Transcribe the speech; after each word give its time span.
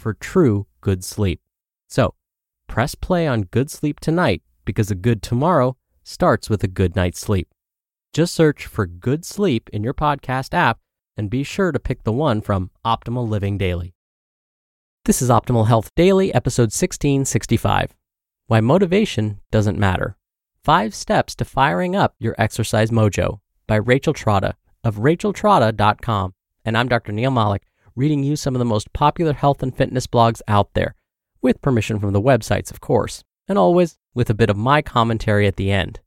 for 0.00 0.14
true 0.14 0.66
good 0.80 1.04
sleep. 1.04 1.40
So, 1.88 2.14
press 2.66 2.94
play 2.94 3.26
on 3.26 3.42
good 3.42 3.70
sleep 3.70 4.00
tonight 4.00 4.42
because 4.64 4.90
a 4.90 4.94
good 4.94 5.22
tomorrow 5.22 5.76
starts 6.02 6.48
with 6.48 6.64
a 6.64 6.68
good 6.68 6.96
night's 6.96 7.20
sleep. 7.20 7.48
Just 8.12 8.34
search 8.34 8.66
for 8.66 8.86
good 8.86 9.24
sleep 9.24 9.68
in 9.72 9.84
your 9.84 9.94
podcast 9.94 10.54
app 10.54 10.78
and 11.16 11.30
be 11.30 11.44
sure 11.44 11.70
to 11.70 11.78
pick 11.78 12.02
the 12.02 12.12
one 12.12 12.40
from 12.40 12.70
Optimal 12.84 13.28
Living 13.28 13.58
Daily. 13.58 13.94
This 15.04 15.22
is 15.22 15.28
Optimal 15.28 15.68
Health 15.68 15.90
Daily, 15.94 16.32
episode 16.34 16.72
1665 16.72 17.94
Why 18.46 18.60
Motivation 18.60 19.40
Doesn't 19.50 19.78
Matter. 19.78 20.16
Five 20.64 20.94
Steps 20.94 21.34
to 21.36 21.44
Firing 21.44 21.94
Up 21.94 22.14
Your 22.18 22.34
Exercise 22.38 22.90
Mojo 22.90 23.40
by 23.66 23.76
Rachel 23.76 24.12
Trotta 24.12 24.54
of 24.82 24.96
racheltrotta.com. 24.96 26.34
And 26.64 26.76
I'm 26.76 26.88
Dr. 26.88 27.12
Neal 27.12 27.30
Malik, 27.30 27.62
reading 28.00 28.24
you 28.24 28.34
some 28.34 28.54
of 28.54 28.58
the 28.58 28.64
most 28.64 28.90
popular 28.94 29.34
health 29.34 29.62
and 29.62 29.76
fitness 29.76 30.06
blogs 30.06 30.40
out 30.48 30.72
there, 30.72 30.94
with 31.42 31.60
permission 31.60 32.00
from 32.00 32.14
the 32.14 32.20
websites, 32.20 32.70
of 32.70 32.80
course, 32.80 33.22
and 33.46 33.58
always 33.58 33.98
with 34.14 34.30
a 34.30 34.34
bit 34.34 34.48
of 34.48 34.56
my 34.56 34.80
commentary 34.80 35.46
at 35.46 35.56
the 35.56 35.70
end. 35.70 36.00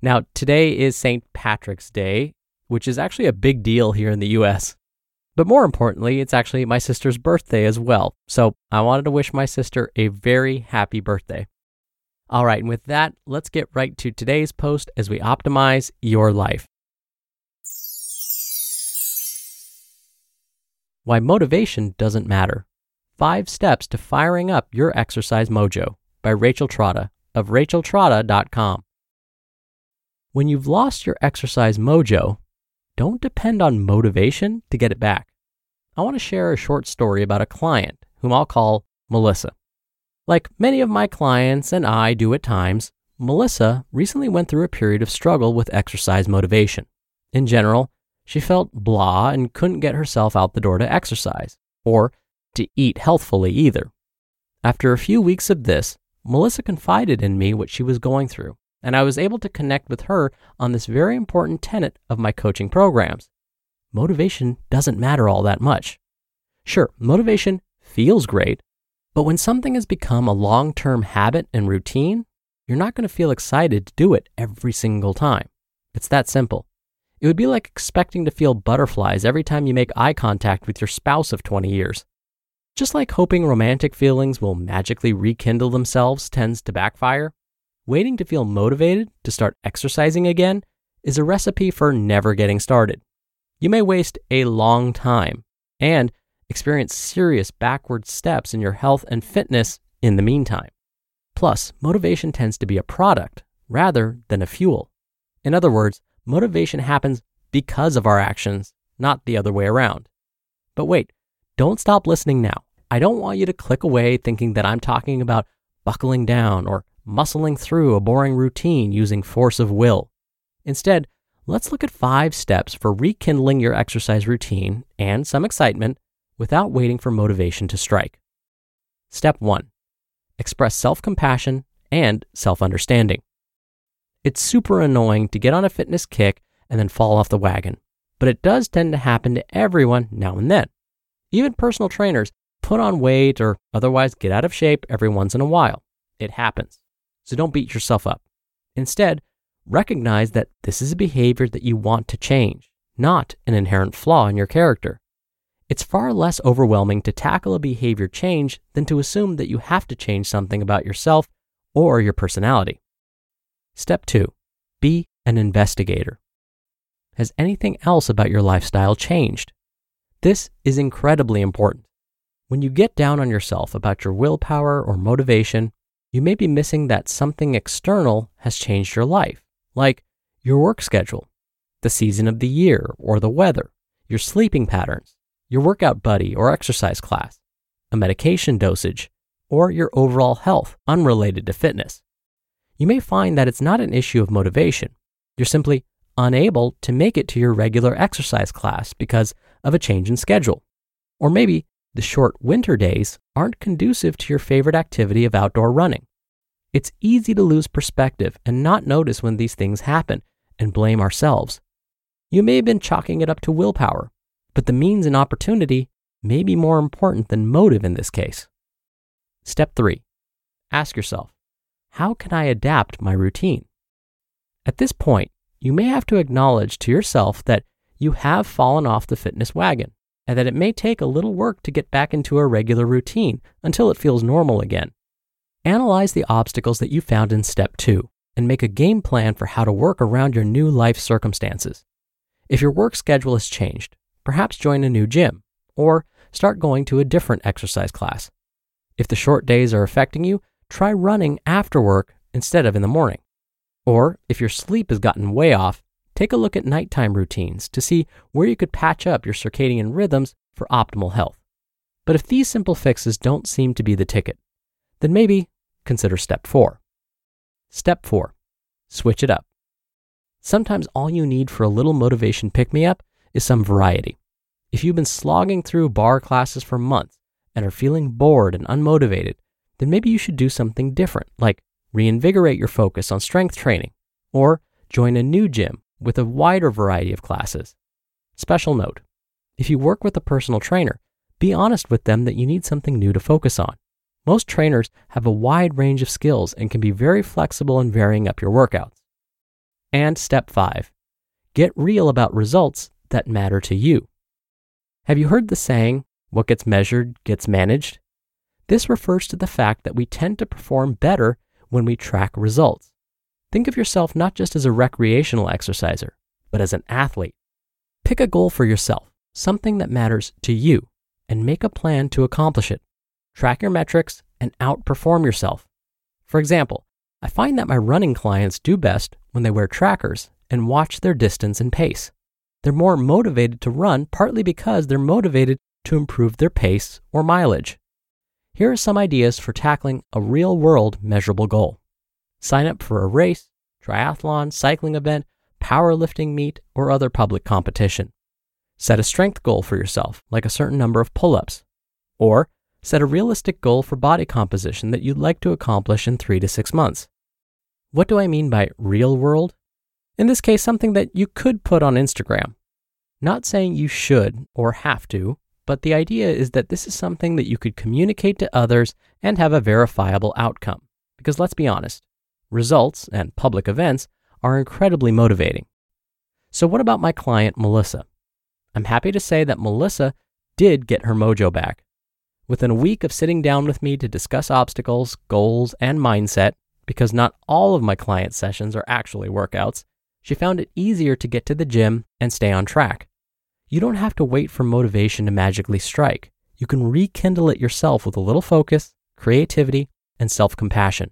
Now, 0.00 0.22
today 0.32 0.74
is 0.76 0.96
St. 0.96 1.22
Patrick's 1.34 1.90
Day, 1.90 2.32
which 2.68 2.88
is 2.88 2.98
actually 2.98 3.26
a 3.26 3.34
big 3.34 3.62
deal 3.62 3.92
here 3.92 4.10
in 4.10 4.20
the 4.20 4.28
US. 4.38 4.74
But 5.36 5.46
more 5.46 5.66
importantly, 5.66 6.22
it's 6.22 6.32
actually 6.32 6.64
my 6.64 6.78
sister's 6.78 7.18
birthday 7.18 7.66
as 7.66 7.78
well. 7.78 8.14
So 8.26 8.54
I 8.72 8.80
wanted 8.80 9.04
to 9.04 9.10
wish 9.10 9.34
my 9.34 9.44
sister 9.44 9.90
a 9.96 10.08
very 10.08 10.60
happy 10.60 11.00
birthday. 11.00 11.46
All 12.30 12.46
right, 12.46 12.60
and 12.60 12.70
with 12.70 12.84
that, 12.84 13.12
let's 13.26 13.50
get 13.50 13.68
right 13.74 13.94
to 13.98 14.10
today's 14.10 14.52
post 14.52 14.90
as 14.96 15.10
we 15.10 15.18
optimize 15.18 15.90
your 16.00 16.32
life. 16.32 16.66
Why 21.08 21.20
Motivation 21.20 21.94
Doesn't 21.96 22.26
Matter 22.26 22.66
Five 23.16 23.48
Steps 23.48 23.86
to 23.86 23.96
Firing 23.96 24.50
Up 24.50 24.68
Your 24.74 24.92
Exercise 24.94 25.48
Mojo 25.48 25.94
by 26.20 26.28
Rachel 26.28 26.68
Trotta 26.68 27.08
of 27.34 27.48
racheltrotta.com. 27.48 28.84
When 30.32 30.48
you've 30.48 30.66
lost 30.66 31.06
your 31.06 31.16
exercise 31.22 31.78
mojo, 31.78 32.36
don't 32.98 33.22
depend 33.22 33.62
on 33.62 33.86
motivation 33.86 34.62
to 34.70 34.76
get 34.76 34.92
it 34.92 35.00
back. 35.00 35.28
I 35.96 36.02
want 36.02 36.14
to 36.14 36.18
share 36.18 36.52
a 36.52 36.58
short 36.58 36.86
story 36.86 37.22
about 37.22 37.40
a 37.40 37.46
client 37.46 38.04
whom 38.20 38.34
I'll 38.34 38.44
call 38.44 38.84
Melissa. 39.08 39.52
Like 40.26 40.50
many 40.58 40.82
of 40.82 40.90
my 40.90 41.06
clients 41.06 41.72
and 41.72 41.86
I 41.86 42.12
do 42.12 42.34
at 42.34 42.42
times, 42.42 42.92
Melissa 43.18 43.86
recently 43.92 44.28
went 44.28 44.48
through 44.48 44.64
a 44.64 44.68
period 44.68 45.00
of 45.00 45.08
struggle 45.08 45.54
with 45.54 45.72
exercise 45.72 46.28
motivation. 46.28 46.84
In 47.32 47.46
general, 47.46 47.90
she 48.28 48.40
felt 48.40 48.70
blah 48.74 49.30
and 49.30 49.54
couldn't 49.54 49.80
get 49.80 49.94
herself 49.94 50.36
out 50.36 50.52
the 50.52 50.60
door 50.60 50.76
to 50.76 50.92
exercise 50.92 51.56
or 51.82 52.12
to 52.54 52.68
eat 52.76 52.98
healthfully 52.98 53.52
either. 53.52 53.90
After 54.62 54.92
a 54.92 54.98
few 54.98 55.22
weeks 55.22 55.48
of 55.48 55.64
this, 55.64 55.96
Melissa 56.24 56.62
confided 56.62 57.22
in 57.22 57.38
me 57.38 57.54
what 57.54 57.70
she 57.70 57.82
was 57.82 57.98
going 57.98 58.28
through 58.28 58.58
and 58.82 58.94
I 58.94 59.02
was 59.02 59.18
able 59.18 59.38
to 59.38 59.48
connect 59.48 59.88
with 59.88 60.02
her 60.02 60.30
on 60.58 60.72
this 60.72 60.86
very 60.86 61.16
important 61.16 61.62
tenet 61.62 61.98
of 62.08 62.18
my 62.18 62.32
coaching 62.32 62.68
programs. 62.68 63.28
Motivation 63.92 64.58
doesn't 64.70 64.98
matter 64.98 65.26
all 65.28 65.42
that 65.42 65.60
much. 65.60 65.98
Sure, 66.64 66.90
motivation 66.98 67.62
feels 67.80 68.26
great, 68.26 68.62
but 69.14 69.22
when 69.22 69.38
something 69.38 69.74
has 69.74 69.86
become 69.86 70.28
a 70.28 70.32
long 70.32 70.74
term 70.74 71.02
habit 71.02 71.48
and 71.52 71.66
routine, 71.66 72.26
you're 72.66 72.76
not 72.76 72.94
going 72.94 73.08
to 73.08 73.14
feel 73.14 73.30
excited 73.30 73.86
to 73.86 73.92
do 73.96 74.12
it 74.12 74.28
every 74.36 74.72
single 74.72 75.14
time. 75.14 75.48
It's 75.94 76.08
that 76.08 76.28
simple. 76.28 76.66
It 77.20 77.26
would 77.26 77.36
be 77.36 77.46
like 77.46 77.66
expecting 77.66 78.24
to 78.24 78.30
feel 78.30 78.54
butterflies 78.54 79.24
every 79.24 79.42
time 79.42 79.66
you 79.66 79.74
make 79.74 79.90
eye 79.96 80.12
contact 80.12 80.66
with 80.66 80.80
your 80.80 80.88
spouse 80.88 81.32
of 81.32 81.42
20 81.42 81.68
years. 81.68 82.04
Just 82.76 82.94
like 82.94 83.10
hoping 83.10 83.44
romantic 83.44 83.94
feelings 83.94 84.40
will 84.40 84.54
magically 84.54 85.12
rekindle 85.12 85.70
themselves 85.70 86.30
tends 86.30 86.62
to 86.62 86.72
backfire, 86.72 87.32
waiting 87.86 88.16
to 88.18 88.24
feel 88.24 88.44
motivated 88.44 89.10
to 89.24 89.32
start 89.32 89.56
exercising 89.64 90.28
again 90.28 90.62
is 91.02 91.18
a 91.18 91.24
recipe 91.24 91.72
for 91.72 91.92
never 91.92 92.34
getting 92.34 92.60
started. 92.60 93.00
You 93.58 93.68
may 93.68 93.82
waste 93.82 94.18
a 94.30 94.44
long 94.44 94.92
time 94.92 95.42
and 95.80 96.12
experience 96.48 96.94
serious 96.94 97.50
backward 97.50 98.06
steps 98.06 98.54
in 98.54 98.60
your 98.60 98.72
health 98.72 99.04
and 99.08 99.24
fitness 99.24 99.80
in 100.00 100.14
the 100.14 100.22
meantime. 100.22 100.70
Plus, 101.34 101.72
motivation 101.80 102.30
tends 102.30 102.56
to 102.58 102.66
be 102.66 102.76
a 102.76 102.82
product 102.84 103.42
rather 103.68 104.18
than 104.28 104.40
a 104.40 104.46
fuel. 104.46 104.90
In 105.44 105.54
other 105.54 105.70
words, 105.70 106.00
motivation 106.28 106.80
happens 106.80 107.22
because 107.50 107.96
of 107.96 108.06
our 108.06 108.20
actions, 108.20 108.72
not 108.98 109.24
the 109.24 109.36
other 109.36 109.52
way 109.52 109.66
around. 109.66 110.08
But 110.74 110.84
wait, 110.84 111.12
don't 111.56 111.80
stop 111.80 112.06
listening 112.06 112.42
now. 112.42 112.64
I 112.90 112.98
don't 112.98 113.18
want 113.18 113.38
you 113.38 113.46
to 113.46 113.52
click 113.52 113.82
away 113.82 114.16
thinking 114.16 114.52
that 114.52 114.66
I'm 114.66 114.80
talking 114.80 115.20
about 115.20 115.46
buckling 115.84 116.26
down 116.26 116.66
or 116.66 116.84
muscling 117.06 117.58
through 117.58 117.94
a 117.94 118.00
boring 118.00 118.34
routine 118.34 118.92
using 118.92 119.22
force 119.22 119.58
of 119.58 119.70
will. 119.70 120.10
Instead, 120.64 121.08
let's 121.46 121.72
look 121.72 121.82
at 121.82 121.90
five 121.90 122.34
steps 122.34 122.74
for 122.74 122.92
rekindling 122.92 123.60
your 123.60 123.74
exercise 123.74 124.28
routine 124.28 124.84
and 124.98 125.26
some 125.26 125.44
excitement 125.44 125.98
without 126.36 126.70
waiting 126.70 126.98
for 126.98 127.10
motivation 127.10 127.66
to 127.68 127.76
strike. 127.76 128.20
Step 129.10 129.36
1 129.40 129.68
Express 130.38 130.74
self 130.74 131.00
compassion 131.00 131.64
and 131.90 132.24
self 132.34 132.62
understanding. 132.62 133.22
It's 134.24 134.40
super 134.40 134.80
annoying 134.80 135.28
to 135.28 135.38
get 135.38 135.54
on 135.54 135.64
a 135.64 135.70
fitness 135.70 136.06
kick 136.06 136.42
and 136.68 136.78
then 136.78 136.88
fall 136.88 137.16
off 137.16 137.28
the 137.28 137.38
wagon, 137.38 137.78
but 138.18 138.28
it 138.28 138.42
does 138.42 138.68
tend 138.68 138.92
to 138.92 138.98
happen 138.98 139.34
to 139.34 139.56
everyone 139.56 140.08
now 140.10 140.36
and 140.36 140.50
then. 140.50 140.66
Even 141.32 141.54
personal 141.54 141.88
trainers 141.88 142.32
put 142.62 142.80
on 142.80 143.00
weight 143.00 143.40
or 143.40 143.58
otherwise 143.72 144.14
get 144.14 144.32
out 144.32 144.44
of 144.44 144.52
shape 144.52 144.84
every 144.88 145.08
once 145.08 145.34
in 145.34 145.40
a 145.40 145.46
while. 145.46 145.82
It 146.18 146.32
happens 146.32 146.80
so 147.28 147.36
don't 147.36 147.52
beat 147.52 147.74
yourself 147.74 148.06
up. 148.06 148.22
Instead, 148.74 149.20
recognize 149.66 150.30
that 150.30 150.48
this 150.62 150.80
is 150.80 150.92
a 150.92 150.96
behavior 150.96 151.46
that 151.46 151.62
you 151.62 151.76
want 151.76 152.08
to 152.08 152.16
change, 152.16 152.70
not 152.96 153.34
an 153.46 153.52
inherent 153.52 153.94
flaw 153.94 154.28
in 154.28 154.36
your 154.36 154.46
character. 154.46 154.98
It's 155.68 155.82
far 155.82 156.14
less 156.14 156.40
overwhelming 156.42 157.02
to 157.02 157.12
tackle 157.12 157.54
a 157.54 157.58
behavior 157.58 158.08
change 158.08 158.62
than 158.72 158.86
to 158.86 158.98
assume 158.98 159.36
that 159.36 159.50
you 159.50 159.58
have 159.58 159.86
to 159.88 159.94
change 159.94 160.26
something 160.26 160.62
about 160.62 160.86
yourself 160.86 161.28
or 161.74 162.00
your 162.00 162.14
personality. 162.14 162.80
Step 163.78 164.04
2 164.06 164.32
Be 164.80 165.06
an 165.24 165.38
investigator. 165.38 166.18
Has 167.14 167.32
anything 167.38 167.78
else 167.82 168.08
about 168.08 168.28
your 168.28 168.42
lifestyle 168.42 168.96
changed? 168.96 169.52
This 170.22 170.50
is 170.64 170.78
incredibly 170.78 171.40
important. 171.40 171.84
When 172.48 172.60
you 172.60 172.70
get 172.70 172.96
down 172.96 173.20
on 173.20 173.30
yourself 173.30 173.76
about 173.76 174.02
your 174.02 174.12
willpower 174.12 174.82
or 174.82 174.96
motivation, 174.96 175.70
you 176.10 176.20
may 176.20 176.34
be 176.34 176.48
missing 176.48 176.88
that 176.88 177.08
something 177.08 177.54
external 177.54 178.32
has 178.38 178.56
changed 178.56 178.96
your 178.96 179.04
life, 179.04 179.44
like 179.76 180.02
your 180.42 180.58
work 180.58 180.82
schedule, 180.82 181.28
the 181.82 181.88
season 181.88 182.26
of 182.26 182.40
the 182.40 182.48
year 182.48 182.96
or 182.98 183.20
the 183.20 183.30
weather, 183.30 183.70
your 184.08 184.18
sleeping 184.18 184.66
patterns, 184.66 185.14
your 185.48 185.62
workout 185.62 186.02
buddy 186.02 186.34
or 186.34 186.52
exercise 186.52 187.00
class, 187.00 187.38
a 187.92 187.96
medication 187.96 188.58
dosage, 188.58 189.08
or 189.48 189.70
your 189.70 189.90
overall 189.92 190.34
health 190.34 190.76
unrelated 190.88 191.46
to 191.46 191.52
fitness. 191.52 192.02
You 192.78 192.86
may 192.86 193.00
find 193.00 193.36
that 193.36 193.48
it's 193.48 193.60
not 193.60 193.80
an 193.80 193.92
issue 193.92 194.22
of 194.22 194.30
motivation. 194.30 194.94
You're 195.36 195.46
simply 195.46 195.84
unable 196.16 196.76
to 196.82 196.92
make 196.92 197.16
it 197.16 197.28
to 197.28 197.40
your 197.40 197.52
regular 197.52 197.96
exercise 197.96 198.52
class 198.52 198.92
because 198.92 199.34
of 199.64 199.74
a 199.74 199.78
change 199.78 200.08
in 200.08 200.16
schedule. 200.16 200.62
Or 201.18 201.28
maybe 201.28 201.66
the 201.94 202.02
short 202.02 202.36
winter 202.40 202.76
days 202.76 203.18
aren't 203.34 203.58
conducive 203.58 204.16
to 204.18 204.32
your 204.32 204.38
favorite 204.38 204.76
activity 204.76 205.24
of 205.24 205.34
outdoor 205.34 205.72
running. 205.72 206.06
It's 206.72 206.92
easy 207.00 207.34
to 207.34 207.42
lose 207.42 207.66
perspective 207.66 208.36
and 208.46 208.62
not 208.62 208.86
notice 208.86 209.22
when 209.22 209.36
these 209.36 209.54
things 209.54 209.82
happen 209.82 210.22
and 210.58 210.72
blame 210.72 211.00
ourselves. 211.00 211.60
You 212.30 212.42
may 212.42 212.56
have 212.56 212.64
been 212.64 212.78
chalking 212.78 213.20
it 213.20 213.30
up 213.30 213.40
to 213.40 213.52
willpower, 213.52 214.10
but 214.54 214.66
the 214.66 214.72
means 214.72 215.06
and 215.06 215.16
opportunity 215.16 215.88
may 216.22 216.42
be 216.42 216.54
more 216.54 216.78
important 216.78 217.28
than 217.28 217.46
motive 217.46 217.84
in 217.84 217.94
this 217.94 218.10
case. 218.10 218.48
Step 219.44 219.74
three, 219.74 220.02
ask 220.70 220.94
yourself, 220.94 221.32
how 221.98 222.14
can 222.14 222.32
I 222.32 222.44
adapt 222.44 223.02
my 223.02 223.10
routine? 223.10 223.64
At 224.64 224.78
this 224.78 224.92
point, 224.92 225.32
you 225.58 225.72
may 225.72 225.86
have 225.86 226.06
to 226.06 226.16
acknowledge 226.16 226.78
to 226.78 226.92
yourself 226.92 227.42
that 227.46 227.64
you 227.96 228.12
have 228.12 228.46
fallen 228.46 228.86
off 228.86 229.08
the 229.08 229.16
fitness 229.16 229.52
wagon 229.52 229.90
and 230.24 230.38
that 230.38 230.46
it 230.46 230.54
may 230.54 230.70
take 230.70 231.00
a 231.00 231.06
little 231.06 231.34
work 231.34 231.60
to 231.64 231.72
get 231.72 231.90
back 231.90 232.14
into 232.14 232.38
a 232.38 232.46
regular 232.46 232.86
routine 232.86 233.40
until 233.64 233.90
it 233.90 233.96
feels 233.96 234.22
normal 234.22 234.60
again. 234.60 234.92
Analyze 235.64 236.12
the 236.12 236.24
obstacles 236.28 236.78
that 236.78 236.92
you 236.92 237.00
found 237.00 237.32
in 237.32 237.42
step 237.42 237.76
two 237.76 238.08
and 238.36 238.46
make 238.46 238.62
a 238.62 238.68
game 238.68 239.02
plan 239.02 239.34
for 239.34 239.46
how 239.46 239.64
to 239.64 239.72
work 239.72 240.00
around 240.00 240.36
your 240.36 240.44
new 240.44 240.70
life 240.70 241.00
circumstances. 241.00 241.84
If 242.48 242.62
your 242.62 242.70
work 242.70 242.94
schedule 242.94 243.32
has 243.32 243.48
changed, 243.48 243.96
perhaps 244.22 244.56
join 244.56 244.84
a 244.84 244.88
new 244.88 245.08
gym 245.08 245.42
or 245.74 246.06
start 246.30 246.60
going 246.60 246.84
to 246.84 247.00
a 247.00 247.04
different 247.04 247.42
exercise 247.44 247.90
class. 247.90 248.30
If 248.96 249.08
the 249.08 249.16
short 249.16 249.46
days 249.46 249.74
are 249.74 249.82
affecting 249.82 250.22
you, 250.22 250.40
try 250.68 250.92
running 250.92 251.38
after 251.46 251.80
work 251.80 252.14
instead 252.34 252.66
of 252.66 252.76
in 252.76 252.82
the 252.82 252.88
morning. 252.88 253.20
Or 253.86 254.18
if 254.28 254.40
your 254.40 254.50
sleep 254.50 254.90
has 254.90 254.98
gotten 254.98 255.32
way 255.32 255.52
off, 255.52 255.82
take 256.14 256.32
a 256.32 256.36
look 256.36 256.56
at 256.56 256.64
nighttime 256.64 257.14
routines 257.14 257.68
to 257.70 257.80
see 257.80 258.06
where 258.32 258.46
you 258.46 258.56
could 258.56 258.72
patch 258.72 259.06
up 259.06 259.24
your 259.24 259.34
circadian 259.34 259.94
rhythms 259.94 260.34
for 260.54 260.66
optimal 260.70 261.12
health. 261.12 261.38
But 262.04 262.16
if 262.16 262.26
these 262.26 262.48
simple 262.48 262.74
fixes 262.74 263.18
don't 263.18 263.48
seem 263.48 263.74
to 263.74 263.82
be 263.82 263.94
the 263.94 264.04
ticket, 264.04 264.38
then 265.00 265.12
maybe 265.12 265.48
consider 265.84 266.16
step 266.16 266.46
four. 266.46 266.80
Step 267.70 268.04
four, 268.04 268.34
switch 268.88 269.22
it 269.22 269.30
up. 269.30 269.46
Sometimes 270.40 270.88
all 270.94 271.10
you 271.10 271.26
need 271.26 271.50
for 271.50 271.64
a 271.64 271.68
little 271.68 271.92
motivation 271.92 272.50
pick 272.50 272.72
me 272.72 272.86
up 272.86 273.02
is 273.34 273.44
some 273.44 273.64
variety. 273.64 274.18
If 274.72 274.84
you've 274.84 274.96
been 274.96 275.04
slogging 275.04 275.62
through 275.62 275.90
barre 275.90 276.20
classes 276.20 276.62
for 276.62 276.78
months, 276.78 277.18
and 277.58 277.66
are 277.66 277.72
feeling 277.72 278.10
bored 278.10 278.54
and 278.54 278.64
unmotivated, 278.68 279.34
then 279.78 279.90
maybe 279.90 280.10
you 280.10 280.18
should 280.18 280.36
do 280.36 280.48
something 280.48 280.94
different, 280.94 281.28
like 281.38 281.62
reinvigorate 281.92 282.58
your 282.58 282.68
focus 282.68 283.10
on 283.10 283.20
strength 283.20 283.56
training 283.56 283.92
or 284.32 284.60
join 284.88 285.16
a 285.16 285.22
new 285.22 285.48
gym 285.48 285.82
with 286.00 286.18
a 286.18 286.24
wider 286.24 286.70
variety 286.70 287.12
of 287.12 287.22
classes. 287.22 287.74
Special 288.36 288.74
note 288.74 289.00
if 289.56 289.68
you 289.68 289.78
work 289.78 290.04
with 290.04 290.16
a 290.16 290.20
personal 290.20 290.60
trainer, 290.60 291.00
be 291.38 291.52
honest 291.52 291.90
with 291.90 292.04
them 292.04 292.24
that 292.24 292.36
you 292.36 292.46
need 292.46 292.64
something 292.64 292.98
new 292.98 293.12
to 293.12 293.20
focus 293.20 293.58
on. 293.58 293.76
Most 294.26 294.46
trainers 294.46 294.90
have 295.08 295.26
a 295.26 295.32
wide 295.32 295.78
range 295.78 296.02
of 296.02 296.10
skills 296.10 296.52
and 296.52 296.70
can 296.70 296.80
be 296.80 296.90
very 296.90 297.22
flexible 297.22 297.80
in 297.80 297.90
varying 297.90 298.28
up 298.28 298.40
your 298.40 298.50
workouts. 298.50 299.02
And 299.92 300.18
step 300.18 300.50
five, 300.50 300.92
get 301.54 301.72
real 301.74 302.08
about 302.08 302.34
results 302.34 302.90
that 303.08 303.26
matter 303.26 303.60
to 303.62 303.74
you. 303.74 304.06
Have 305.04 305.18
you 305.18 305.28
heard 305.28 305.48
the 305.48 305.56
saying, 305.56 306.04
what 306.30 306.46
gets 306.46 306.66
measured 306.66 307.16
gets 307.24 307.48
managed. 307.48 307.98
This 308.68 308.90
refers 308.90 309.26
to 309.28 309.36
the 309.36 309.46
fact 309.46 309.84
that 309.84 309.96
we 309.96 310.04
tend 310.06 310.38
to 310.38 310.46
perform 310.46 310.94
better 310.94 311.38
when 311.70 311.84
we 311.84 311.96
track 311.96 312.32
results. 312.36 312.92
Think 313.50 313.66
of 313.66 313.76
yourself 313.76 314.14
not 314.14 314.34
just 314.34 314.54
as 314.54 314.66
a 314.66 314.72
recreational 314.72 315.48
exerciser, 315.48 316.16
but 316.50 316.60
as 316.60 316.74
an 316.74 316.82
athlete. 316.88 317.34
Pick 318.04 318.20
a 318.20 318.26
goal 318.26 318.50
for 318.50 318.66
yourself, 318.66 319.10
something 319.34 319.78
that 319.78 319.90
matters 319.90 320.32
to 320.42 320.52
you, 320.52 320.86
and 321.28 321.46
make 321.46 321.64
a 321.64 321.70
plan 321.70 322.10
to 322.10 322.24
accomplish 322.24 322.70
it. 322.70 322.82
Track 323.34 323.62
your 323.62 323.70
metrics 323.70 324.22
and 324.38 324.56
outperform 324.58 325.24
yourself. 325.24 325.66
For 326.26 326.38
example, 326.38 326.84
I 327.22 327.28
find 327.28 327.58
that 327.58 327.68
my 327.68 327.76
running 327.76 328.12
clients 328.12 328.58
do 328.58 328.76
best 328.76 329.16
when 329.32 329.44
they 329.44 329.50
wear 329.50 329.66
trackers 329.66 330.30
and 330.50 330.68
watch 330.68 331.00
their 331.00 331.14
distance 331.14 331.60
and 331.60 331.72
pace. 331.72 332.12
They're 332.62 332.72
more 332.72 332.96
motivated 332.96 333.60
to 333.62 333.70
run 333.70 334.06
partly 334.06 334.42
because 334.42 334.86
they're 334.86 334.98
motivated 334.98 335.58
to 335.84 335.96
improve 335.96 336.36
their 336.36 336.50
pace 336.50 337.00
or 337.12 337.22
mileage. 337.22 337.78
Here 338.58 338.72
are 338.72 338.76
some 338.76 338.98
ideas 338.98 339.38
for 339.38 339.52
tackling 339.52 340.02
a 340.12 340.20
real 340.20 340.58
world 340.58 340.98
measurable 341.00 341.46
goal. 341.46 341.78
Sign 342.40 342.66
up 342.66 342.82
for 342.82 343.04
a 343.04 343.06
race, 343.06 343.50
triathlon, 343.80 344.52
cycling 344.52 344.96
event, 344.96 345.26
powerlifting 345.62 346.34
meet, 346.34 346.58
or 346.74 346.90
other 346.90 347.08
public 347.08 347.44
competition. 347.44 348.12
Set 348.76 348.98
a 348.98 349.04
strength 349.04 349.44
goal 349.44 349.62
for 349.62 349.76
yourself, 349.76 350.24
like 350.32 350.44
a 350.44 350.50
certain 350.50 350.76
number 350.76 351.00
of 351.00 351.14
pull 351.14 351.36
ups. 351.36 351.62
Or 352.18 352.48
set 352.82 353.00
a 353.00 353.06
realistic 353.06 353.60
goal 353.60 353.84
for 353.84 353.94
body 353.94 354.24
composition 354.24 354.90
that 354.90 355.02
you'd 355.02 355.18
like 355.18 355.38
to 355.42 355.52
accomplish 355.52 356.08
in 356.08 356.18
three 356.18 356.40
to 356.40 356.48
six 356.48 356.74
months. 356.74 357.06
What 357.92 358.08
do 358.08 358.18
I 358.18 358.26
mean 358.26 358.50
by 358.50 358.70
real 358.76 359.16
world? 359.16 359.54
In 360.18 360.26
this 360.26 360.40
case, 360.40 360.64
something 360.64 360.94
that 360.94 361.10
you 361.14 361.28
could 361.28 361.62
put 361.62 361.84
on 361.84 361.94
Instagram. 361.94 362.56
Not 363.20 363.46
saying 363.46 363.76
you 363.76 363.86
should 363.86 364.48
or 364.52 364.72
have 364.72 365.06
to, 365.10 365.38
but 365.68 365.82
the 365.82 365.92
idea 365.92 366.30
is 366.30 366.52
that 366.52 366.70
this 366.70 366.86
is 366.86 366.94
something 366.94 367.36
that 367.36 367.46
you 367.46 367.58
could 367.58 367.76
communicate 367.76 368.38
to 368.38 368.56
others 368.56 368.94
and 369.22 369.36
have 369.36 369.52
a 369.52 369.60
verifiable 369.60 370.32
outcome. 370.34 370.80
Because 371.18 371.38
let's 371.38 371.52
be 371.52 371.68
honest, 371.68 372.02
results 372.50 373.06
and 373.12 373.36
public 373.36 373.68
events 373.68 374.08
are 374.42 374.58
incredibly 374.58 375.12
motivating. 375.12 375.66
So, 376.50 376.66
what 376.66 376.80
about 376.80 377.00
my 377.00 377.12
client, 377.12 377.58
Melissa? 377.58 378.06
I'm 378.74 378.84
happy 378.84 379.12
to 379.12 379.20
say 379.20 379.44
that 379.44 379.60
Melissa 379.60 380.14
did 380.56 380.86
get 380.86 381.04
her 381.04 381.14
mojo 381.14 381.52
back. 381.52 381.84
Within 382.46 382.70
a 382.70 382.74
week 382.86 383.04
of 383.04 383.12
sitting 383.12 383.42
down 383.42 383.66
with 383.66 383.82
me 383.82 383.98
to 383.98 384.08
discuss 384.08 384.50
obstacles, 384.50 385.18
goals, 385.28 385.74
and 385.80 385.98
mindset, 385.98 386.52
because 386.86 387.12
not 387.12 387.34
all 387.46 387.74
of 387.74 387.82
my 387.82 387.94
client 387.94 388.32
sessions 388.32 388.74
are 388.74 388.84
actually 388.88 389.28
workouts, 389.28 389.84
she 390.22 390.34
found 390.34 390.60
it 390.60 390.70
easier 390.74 391.14
to 391.16 391.28
get 391.28 391.44
to 391.44 391.54
the 391.54 391.66
gym 391.66 392.06
and 392.18 392.32
stay 392.32 392.52
on 392.52 392.64
track. 392.64 393.07
You 393.70 393.80
don't 393.80 393.96
have 393.96 394.14
to 394.16 394.24
wait 394.24 394.50
for 394.50 394.64
motivation 394.64 395.26
to 395.26 395.30
magically 395.30 395.78
strike. 395.78 396.32
You 396.56 396.66
can 396.66 396.90
rekindle 396.90 397.50
it 397.50 397.60
yourself 397.60 398.06
with 398.06 398.16
a 398.16 398.20
little 398.20 398.42
focus, 398.42 398.94
creativity, 399.16 399.88
and 400.18 400.30
self 400.30 400.56
compassion. 400.56 401.10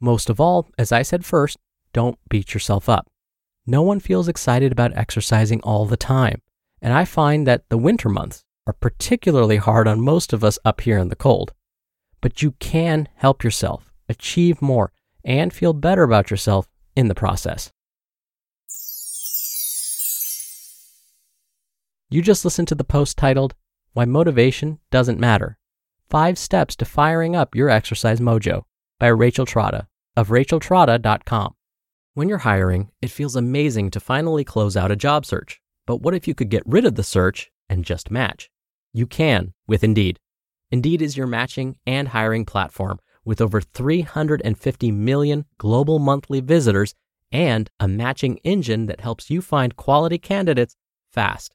Most 0.00 0.28
of 0.28 0.40
all, 0.40 0.68
as 0.78 0.92
I 0.92 1.02
said 1.02 1.24
first, 1.24 1.56
don't 1.92 2.18
beat 2.28 2.52
yourself 2.54 2.88
up. 2.88 3.10
No 3.66 3.82
one 3.82 4.00
feels 4.00 4.28
excited 4.28 4.72
about 4.72 4.96
exercising 4.96 5.60
all 5.62 5.86
the 5.86 5.96
time, 5.96 6.42
and 6.82 6.92
I 6.92 7.04
find 7.04 7.46
that 7.46 7.68
the 7.68 7.78
winter 7.78 8.08
months 8.08 8.44
are 8.66 8.72
particularly 8.74 9.56
hard 9.56 9.88
on 9.88 10.00
most 10.00 10.32
of 10.32 10.44
us 10.44 10.58
up 10.64 10.82
here 10.82 10.98
in 10.98 11.08
the 11.08 11.16
cold. 11.16 11.52
But 12.20 12.42
you 12.42 12.52
can 12.52 13.08
help 13.14 13.42
yourself, 13.42 13.90
achieve 14.08 14.60
more, 14.60 14.92
and 15.24 15.52
feel 15.52 15.72
better 15.72 16.02
about 16.02 16.30
yourself 16.30 16.68
in 16.94 17.08
the 17.08 17.14
process. 17.14 17.72
You 22.12 22.22
just 22.22 22.44
listened 22.44 22.66
to 22.66 22.74
the 22.74 22.82
post 22.82 23.16
titled, 23.16 23.54
Why 23.92 24.04
Motivation 24.04 24.80
Doesn't 24.90 25.20
Matter 25.20 25.56
Five 26.08 26.38
Steps 26.38 26.74
to 26.76 26.84
Firing 26.84 27.36
Up 27.36 27.54
Your 27.54 27.68
Exercise 27.68 28.18
Mojo 28.18 28.64
by 28.98 29.06
Rachel 29.06 29.46
Trotta 29.46 29.86
of 30.16 30.30
racheltrotta.com. 30.30 31.54
When 32.14 32.28
you're 32.28 32.38
hiring, 32.38 32.90
it 33.00 33.12
feels 33.12 33.36
amazing 33.36 33.92
to 33.92 34.00
finally 34.00 34.42
close 34.42 34.76
out 34.76 34.90
a 34.90 34.96
job 34.96 35.24
search. 35.24 35.60
But 35.86 35.98
what 35.98 36.12
if 36.12 36.26
you 36.26 36.34
could 36.34 36.48
get 36.48 36.66
rid 36.66 36.84
of 36.84 36.96
the 36.96 37.04
search 37.04 37.52
and 37.68 37.84
just 37.84 38.10
match? 38.10 38.50
You 38.92 39.06
can 39.06 39.54
with 39.68 39.84
Indeed. 39.84 40.18
Indeed 40.72 41.02
is 41.02 41.16
your 41.16 41.28
matching 41.28 41.76
and 41.86 42.08
hiring 42.08 42.44
platform 42.44 42.98
with 43.24 43.40
over 43.40 43.60
350 43.60 44.90
million 44.90 45.44
global 45.58 46.00
monthly 46.00 46.40
visitors 46.40 46.92
and 47.30 47.70
a 47.78 47.86
matching 47.86 48.38
engine 48.38 48.86
that 48.86 49.00
helps 49.00 49.30
you 49.30 49.40
find 49.40 49.76
quality 49.76 50.18
candidates 50.18 50.74
fast. 51.12 51.54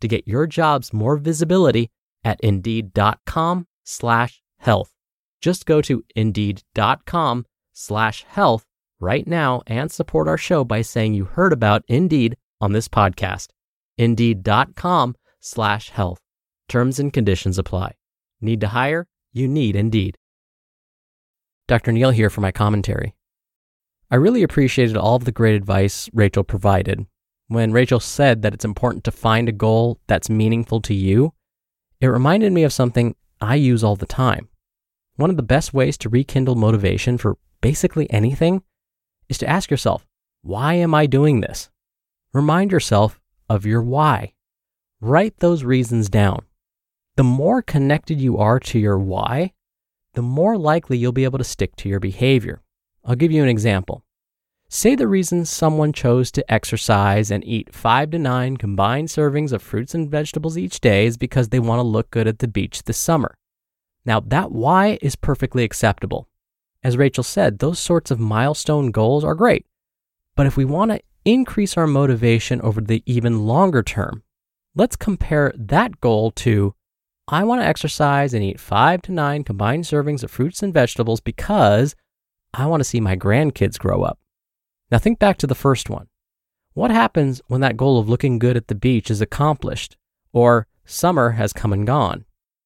to 0.00 0.08
get 0.08 0.26
your 0.26 0.46
jobs 0.46 0.92
more 0.92 1.16
visibility 1.16 1.90
at 2.24 2.40
indeed.com 2.40 3.66
slash 3.84 4.42
health. 4.58 4.92
Just 5.40 5.66
go 5.66 5.80
to 5.82 6.04
indeed.com 6.14 7.46
slash 7.72 8.24
health 8.24 8.64
right 9.00 9.26
now 9.26 9.62
and 9.66 9.90
support 9.90 10.28
our 10.28 10.38
show 10.38 10.64
by 10.64 10.82
saying 10.82 11.14
you 11.14 11.24
heard 11.24 11.52
about 11.52 11.84
Indeed 11.88 12.36
on 12.60 12.72
this 12.72 12.88
podcast. 12.88 13.48
Indeed.com 13.96 15.16
slash 15.40 15.90
health. 15.90 16.20
Terms 16.68 16.98
and 16.98 17.12
conditions 17.12 17.58
apply. 17.58 17.94
Need 18.40 18.60
to 18.60 18.68
hire? 18.68 19.06
You 19.32 19.48
need 19.48 19.76
Indeed. 19.76 20.16
Dr. 21.66 21.92
Neal 21.92 22.10
here 22.10 22.30
for 22.30 22.40
my 22.40 22.50
commentary. 22.50 23.14
I 24.10 24.16
really 24.16 24.42
appreciated 24.42 24.96
all 24.96 25.16
of 25.16 25.24
the 25.24 25.32
great 25.32 25.54
advice 25.54 26.08
Rachel 26.14 26.42
provided. 26.42 27.06
When 27.48 27.72
Rachel 27.72 27.98
said 27.98 28.42
that 28.42 28.52
it's 28.52 28.64
important 28.64 29.04
to 29.04 29.10
find 29.10 29.48
a 29.48 29.52
goal 29.52 29.98
that's 30.06 30.28
meaningful 30.28 30.82
to 30.82 30.94
you, 30.94 31.32
it 31.98 32.06
reminded 32.06 32.52
me 32.52 32.62
of 32.62 32.74
something 32.74 33.16
I 33.40 33.54
use 33.54 33.82
all 33.82 33.96
the 33.96 34.06
time. 34.06 34.48
One 35.16 35.30
of 35.30 35.36
the 35.36 35.42
best 35.42 35.72
ways 35.72 35.96
to 35.98 36.10
rekindle 36.10 36.56
motivation 36.56 37.16
for 37.16 37.38
basically 37.62 38.10
anything 38.12 38.62
is 39.30 39.38
to 39.38 39.48
ask 39.48 39.70
yourself, 39.70 40.06
why 40.42 40.74
am 40.74 40.94
I 40.94 41.06
doing 41.06 41.40
this? 41.40 41.70
Remind 42.34 42.70
yourself 42.70 43.18
of 43.48 43.64
your 43.64 43.82
why. 43.82 44.34
Write 45.00 45.38
those 45.38 45.64
reasons 45.64 46.10
down. 46.10 46.44
The 47.16 47.24
more 47.24 47.62
connected 47.62 48.20
you 48.20 48.36
are 48.36 48.60
to 48.60 48.78
your 48.78 48.98
why, 48.98 49.54
the 50.12 50.22
more 50.22 50.58
likely 50.58 50.98
you'll 50.98 51.12
be 51.12 51.24
able 51.24 51.38
to 51.38 51.44
stick 51.44 51.76
to 51.76 51.88
your 51.88 52.00
behavior. 52.00 52.60
I'll 53.04 53.16
give 53.16 53.32
you 53.32 53.42
an 53.42 53.48
example. 53.48 54.04
Say 54.70 54.94
the 54.94 55.08
reason 55.08 55.46
someone 55.46 55.94
chose 55.94 56.30
to 56.32 56.52
exercise 56.52 57.30
and 57.30 57.42
eat 57.42 57.74
five 57.74 58.10
to 58.10 58.18
nine 58.18 58.58
combined 58.58 59.08
servings 59.08 59.50
of 59.50 59.62
fruits 59.62 59.94
and 59.94 60.10
vegetables 60.10 60.58
each 60.58 60.80
day 60.80 61.06
is 61.06 61.16
because 61.16 61.48
they 61.48 61.58
want 61.58 61.78
to 61.78 61.84
look 61.84 62.10
good 62.10 62.26
at 62.26 62.40
the 62.40 62.48
beach 62.48 62.82
this 62.82 62.98
summer. 62.98 63.34
Now, 64.04 64.20
that 64.20 64.52
why 64.52 64.98
is 65.00 65.16
perfectly 65.16 65.64
acceptable. 65.64 66.28
As 66.82 66.98
Rachel 66.98 67.24
said, 67.24 67.58
those 67.58 67.78
sorts 67.78 68.10
of 68.10 68.20
milestone 68.20 68.90
goals 68.90 69.24
are 69.24 69.34
great. 69.34 69.64
But 70.36 70.46
if 70.46 70.58
we 70.58 70.66
want 70.66 70.90
to 70.90 71.00
increase 71.24 71.78
our 71.78 71.86
motivation 71.86 72.60
over 72.60 72.82
the 72.82 73.02
even 73.06 73.46
longer 73.46 73.82
term, 73.82 74.22
let's 74.74 74.96
compare 74.96 75.50
that 75.56 75.98
goal 76.02 76.30
to 76.32 76.74
I 77.26 77.42
want 77.44 77.62
to 77.62 77.66
exercise 77.66 78.34
and 78.34 78.44
eat 78.44 78.60
five 78.60 79.00
to 79.02 79.12
nine 79.12 79.44
combined 79.44 79.84
servings 79.84 80.22
of 80.22 80.30
fruits 80.30 80.62
and 80.62 80.74
vegetables 80.74 81.20
because 81.20 81.96
I 82.52 82.66
want 82.66 82.80
to 82.80 82.88
see 82.88 83.00
my 83.00 83.16
grandkids 83.16 83.78
grow 83.78 84.02
up. 84.02 84.18
Now, 84.90 84.98
think 84.98 85.18
back 85.18 85.36
to 85.38 85.46
the 85.46 85.54
first 85.54 85.90
one. 85.90 86.08
What 86.72 86.90
happens 86.90 87.42
when 87.48 87.60
that 87.60 87.76
goal 87.76 87.98
of 87.98 88.08
looking 88.08 88.38
good 88.38 88.56
at 88.56 88.68
the 88.68 88.74
beach 88.74 89.10
is 89.10 89.20
accomplished 89.20 89.96
or 90.32 90.66
summer 90.84 91.30
has 91.32 91.52
come 91.52 91.72
and 91.72 91.86
gone? 91.86 92.24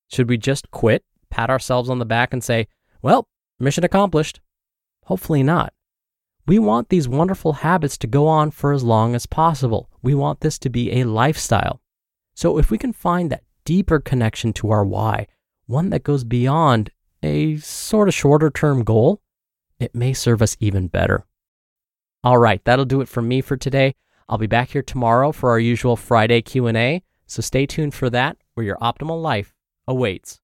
Should 0.09 0.29
we 0.29 0.37
just 0.37 0.71
quit, 0.71 1.05
pat 1.31 1.51
ourselves 1.51 1.89
on 1.89 1.99
the 1.99 2.05
back, 2.05 2.33
and 2.33 2.45
say, 2.45 2.69
well, 3.01 3.27
mission 3.59 3.85
accomplished? 3.85 4.41
Hopefully 5.07 5.43
not. 5.43 5.73
We 6.47 6.59
want 6.59 6.89
these 6.89 7.09
wonderful 7.09 7.55
habits 7.55 7.97
to 7.99 8.07
go 8.07 8.27
on 8.27 8.51
for 8.51 8.73
as 8.73 8.85
long 8.85 9.15
as 9.15 9.27
possible. 9.27 9.89
We 10.03 10.15
want 10.15 10.41
this 10.41 10.59
to 10.61 10.71
be 10.71 11.01
a 11.01 11.05
lifestyle. 11.05 11.81
So, 12.35 12.59
if 12.59 12.71
we 12.71 12.79
can 12.79 12.93
find 12.93 13.31
that 13.31 13.45
deeper 13.65 14.01
connection 14.01 14.53
to 14.55 14.71
our 14.71 14.85
why, 14.85 15.29
one 15.67 15.91
that 15.91 16.03
goes 16.03 16.25
beyond 16.25 16.91
a 17.23 17.57
sort 17.59 18.09
of 18.09 18.15
shorter 18.15 18.51
term 18.51 18.85
goal, 18.85 19.21
it 19.79 19.95
may 19.95 20.13
serve 20.13 20.43
us 20.43 20.57
even 20.61 20.89
better. 20.89 21.25
All 22.25 22.39
right, 22.39 22.65
that'll 22.65 22.85
do 22.85 23.01
it 23.01 23.09
for 23.09 23.21
me 23.21 23.41
for 23.41 23.57
today. 23.57 23.97
I'll 24.29 24.39
be 24.39 24.47
back 24.47 24.71
here 24.71 24.83
tomorrow 24.83 25.33
for 25.33 25.51
our 25.51 25.59
usual 25.59 25.97
Friday 25.97 26.41
Q&A, 26.41 27.03
so 27.27 27.43
stay 27.43 27.67
tuned 27.67 27.95
for 27.95 28.09
that 28.11 28.37
where 28.55 28.65
your 28.65 28.77
optimal 28.77 29.21
life 29.21 29.55
awaits. 29.89 30.42